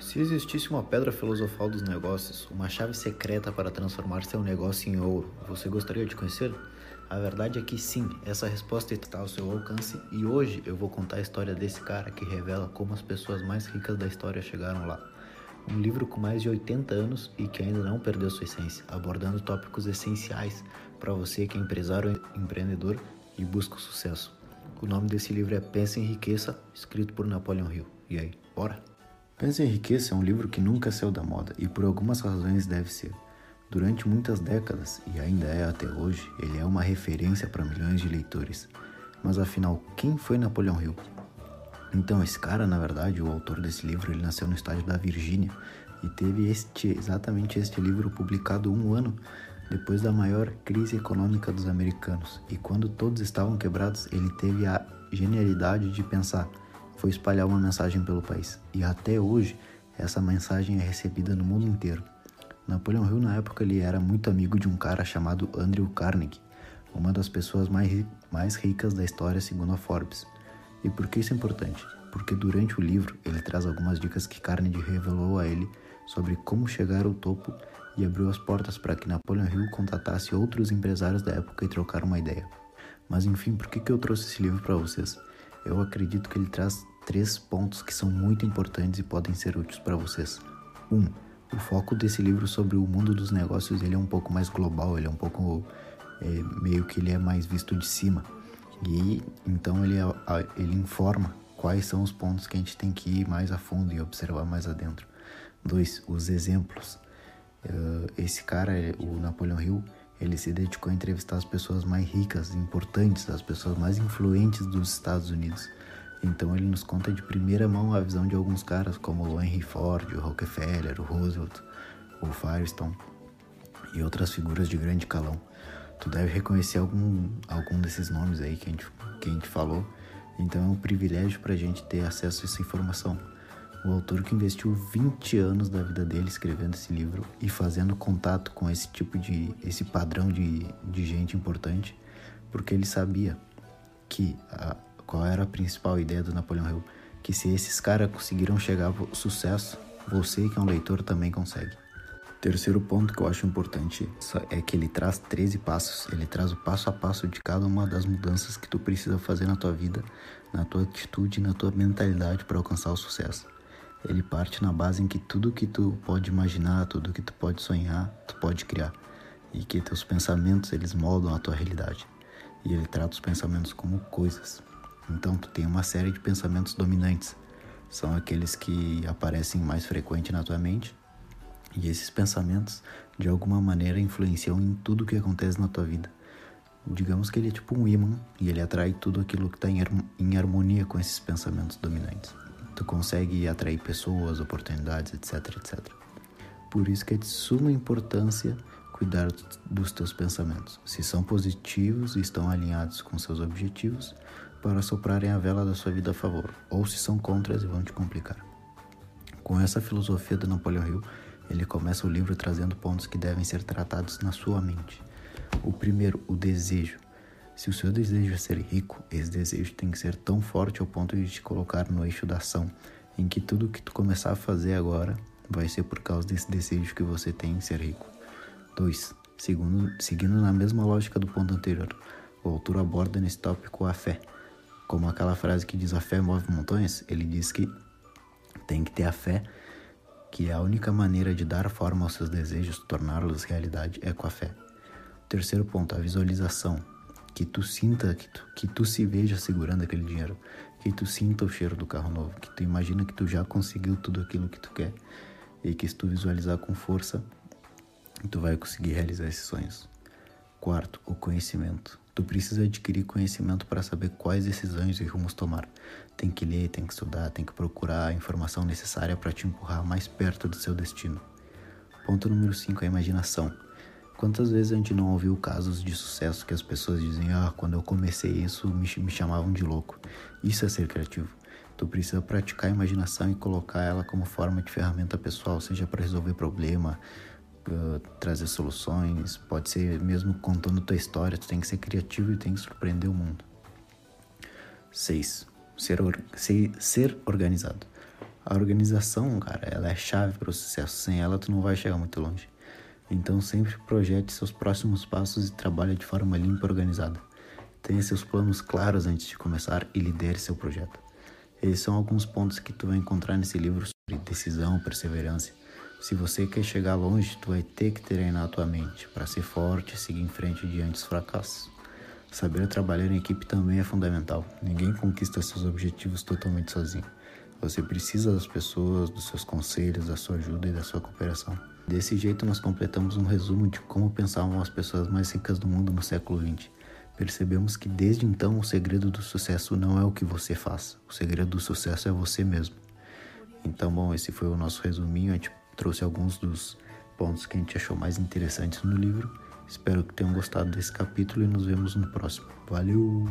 [0.00, 4.98] Se existisse uma pedra filosofal dos negócios, uma chave secreta para transformar seu negócio em
[4.98, 6.58] ouro, você gostaria de conhecê-lo?
[7.10, 10.88] A verdade é que sim, essa resposta está ao seu alcance e hoje eu vou
[10.88, 14.86] contar a história desse cara que revela como as pessoas mais ricas da história chegaram
[14.86, 14.98] lá.
[15.68, 19.38] Um livro com mais de 80 anos e que ainda não perdeu sua essência, abordando
[19.40, 20.64] tópicos essenciais
[20.98, 22.98] para você que é empresário empreendedor
[23.36, 24.34] e busca o sucesso.
[24.80, 27.86] O nome desse livro é Pensa em Riqueza, escrito por Napoleão Hill.
[28.08, 28.89] E aí, bora?
[29.40, 32.66] Pensa em Riqueza é um livro que nunca saiu da moda e por algumas razões
[32.66, 33.10] deve ser.
[33.70, 38.08] Durante muitas décadas, e ainda é até hoje, ele é uma referência para milhões de
[38.10, 38.68] leitores.
[39.24, 40.94] Mas afinal, quem foi Napoleão Hill?
[41.94, 45.50] Então, esse cara, na verdade, o autor desse livro, ele nasceu no estado da Virgínia
[46.04, 49.16] e teve este, exatamente este livro publicado um ano
[49.70, 52.42] depois da maior crise econômica dos americanos.
[52.50, 56.46] E quando todos estavam quebrados, ele teve a genialidade de pensar:
[57.00, 58.60] foi espalhar uma mensagem pelo país.
[58.74, 59.58] E até hoje,
[59.96, 62.04] essa mensagem é recebida no mundo inteiro.
[62.68, 66.42] Napoleão Hill, na época, ele era muito amigo de um cara chamado Andrew Carnegie,
[66.94, 70.26] uma das pessoas mais, mais ricas da história, segundo a Forbes.
[70.84, 71.86] E por que isso é importante?
[72.12, 75.68] Porque durante o livro ele traz algumas dicas que Carnegie revelou a ele
[76.06, 77.54] sobre como chegar ao topo
[77.96, 82.04] e abriu as portas para que Napoleão Hill contatasse outros empresários da época e trocar
[82.04, 82.46] uma ideia.
[83.08, 85.18] Mas enfim, por que, que eu trouxe esse livro para vocês?
[85.64, 89.78] Eu acredito que ele traz três pontos que são muito importantes e podem ser úteis
[89.78, 90.40] para vocês.
[90.90, 91.06] Um,
[91.52, 94.96] o foco desse livro sobre o mundo dos negócios ele é um pouco mais global,
[94.96, 95.64] ele é um pouco
[96.20, 96.26] é,
[96.60, 98.22] meio que ele é mais visto de cima
[98.86, 99.96] e então ele
[100.56, 103.92] ele informa quais são os pontos que a gente tem que ir mais a fundo
[103.92, 105.06] e observar mais adentro.
[105.62, 106.98] Dois, os exemplos.
[107.62, 109.84] Uh, esse cara, o Napoleão Hill,
[110.18, 114.90] ele se dedicou a entrevistar as pessoas mais ricas, importantes, as pessoas mais influentes dos
[114.90, 115.68] Estados Unidos.
[116.22, 119.62] Então ele nos conta de primeira mão a visão de alguns caras como o Henry
[119.62, 121.60] Ford, o Rockefeller, o Roosevelt,
[122.20, 122.96] o Firestone
[123.94, 125.40] e outras figuras de grande calão.
[125.98, 128.86] Tu deve reconhecer algum, algum desses nomes aí que a, gente,
[129.20, 129.86] que a gente falou,
[130.38, 133.18] então é um privilégio para a gente ter acesso a essa informação.
[133.84, 138.50] O autor que investiu 20 anos da vida dele escrevendo esse livro e fazendo contato
[138.52, 141.98] com esse tipo de, esse padrão de, de gente importante,
[142.50, 143.38] porque ele sabia
[144.08, 144.76] que a,
[145.10, 146.84] qual era a principal ideia do Napoleão Hill?
[147.20, 149.76] Que se esses caras conseguiram chegar ao sucesso,
[150.06, 151.76] você que é um leitor também consegue.
[152.40, 154.08] Terceiro ponto que eu acho importante
[154.50, 156.10] é que ele traz 13 passos.
[156.12, 159.46] Ele traz o passo a passo de cada uma das mudanças que tu precisa fazer
[159.46, 160.02] na tua vida,
[160.54, 163.48] na tua atitude, na tua mentalidade para alcançar o sucesso.
[164.08, 167.60] Ele parte na base em que tudo que tu pode imaginar, tudo que tu pode
[167.60, 168.92] sonhar, tu pode criar.
[169.52, 172.06] E que teus pensamentos, eles moldam a tua realidade.
[172.64, 174.69] E ele trata os pensamentos como coisas.
[175.08, 177.36] Então tu tem uma série de pensamentos dominantes.
[177.88, 180.94] São aqueles que aparecem mais frequente na tua mente.
[181.74, 182.82] E esses pensamentos,
[183.18, 186.10] de alguma maneira, influenciam em tudo que acontece na tua vida.
[186.86, 190.36] Digamos que ele é tipo um imã e ele atrai tudo aquilo que está em
[190.36, 192.34] harmonia com esses pensamentos dominantes.
[192.74, 195.78] Tu consegue atrair pessoas, oportunidades, etc, etc.
[196.70, 198.56] Por isso que é de suma importância
[198.92, 199.28] cuidar
[199.70, 200.78] dos teus pensamentos.
[200.84, 204.14] Se são positivos e estão alinhados com seus objetivos,
[204.62, 207.82] para soprarem a vela da sua vida a favor, ou se são contras e vão
[207.82, 208.36] te complicar.
[209.42, 211.02] Com essa filosofia do Napoleão Hill,
[211.50, 215.02] ele começa o livro trazendo pontos que devem ser tratados na sua mente.
[215.64, 216.98] O primeiro, o desejo.
[217.56, 220.86] Se o seu desejo é ser rico, esse desejo tem que ser tão forte ao
[220.86, 222.70] ponto de te colocar no eixo da ação,
[223.18, 226.94] em que tudo que tu começar a fazer agora vai ser por causa desse desejo
[226.94, 228.06] que você tem em ser rico.
[228.76, 229.14] 2.
[229.36, 231.88] Segundo, seguindo na mesma lógica do ponto anterior,
[232.44, 234.20] o autor aborda nesse tópico a fé.
[234.90, 237.72] Como aquela frase que diz a fé move montanhas, ele diz que
[238.66, 239.44] tem que ter a fé,
[240.32, 244.30] que a única maneira de dar forma aos seus desejos, torná-los realidade, é com a
[244.30, 244.52] fé.
[245.28, 246.84] Terceiro ponto, a visualização.
[247.32, 250.36] Que tu sinta, que tu, que tu se veja segurando aquele dinheiro,
[250.82, 253.94] que tu sinta o cheiro do carro novo, que tu imagina que tu já conseguiu
[253.94, 254.92] tudo aquilo que tu quer
[255.62, 257.22] e que se tu visualizar com força,
[258.28, 259.88] tu vai conseguir realizar esses sonhos.
[260.60, 261.96] Quarto, o conhecimento.
[262.20, 265.66] Tu precisa adquirir conhecimento para saber quais decisões e rumos tomar.
[266.18, 269.82] Tem que ler, tem que estudar, tem que procurar a informação necessária para te empurrar
[269.82, 271.18] mais perto do seu destino.
[272.04, 273.50] Ponto número 5 é a imaginação.
[274.18, 277.72] Quantas vezes a gente não ouviu casos de sucesso que as pessoas dizem: Ah, quando
[277.72, 279.98] eu comecei isso me, me chamavam de louco.
[280.44, 281.30] Isso é ser criativo.
[281.74, 286.02] Tu precisa praticar a imaginação e colocar ela como forma de ferramenta pessoal, seja para
[286.02, 287.00] resolver problema,
[288.18, 292.54] trazer soluções, pode ser mesmo contando tua história, tu tem que ser criativo e tem
[292.54, 293.44] que surpreender o mundo.
[294.92, 295.46] 6.
[295.76, 297.86] Ser, or ser, ser organizado.
[298.44, 300.96] A organização, cara, ela é chave para o sucesso.
[300.96, 302.48] Sem ela, tu não vai chegar muito longe.
[303.10, 307.20] Então, sempre projete seus próximos passos e trabalhe de forma limpa e organizada.
[307.82, 310.98] Tenha seus planos claros antes de começar e lidere seu projeto.
[311.62, 315.52] Esses são alguns pontos que tu vai encontrar nesse livro sobre decisão, perseverança.
[316.00, 319.42] Se você quer chegar longe, tu vai ter que treinar a tua mente para ser
[319.42, 321.70] forte e seguir em frente diante dos fracassos.
[322.32, 324.42] Saber trabalhar em equipe também é fundamental.
[324.62, 327.04] Ninguém conquista seus objetivos totalmente sozinho.
[327.60, 331.58] Você precisa das pessoas, dos seus conselhos, da sua ajuda e da sua cooperação.
[331.86, 335.92] Desse jeito, nós completamos um resumo de como pensavam as pessoas mais ricas do mundo
[335.92, 336.70] no século XX.
[337.18, 341.12] Percebemos que desde então o segredo do sucesso não é o que você faz, o
[341.12, 342.76] segredo do sucesso é você mesmo.
[343.62, 345.32] Então, bom, esse foi o nosso resuminho.
[345.32, 345.50] A gente
[345.80, 346.76] trouxe alguns dos
[347.16, 349.32] pontos que a gente achou mais interessantes no livro.
[349.66, 352.48] Espero que tenham gostado desse capítulo e nos vemos no próximo.
[352.68, 353.26] Valeu!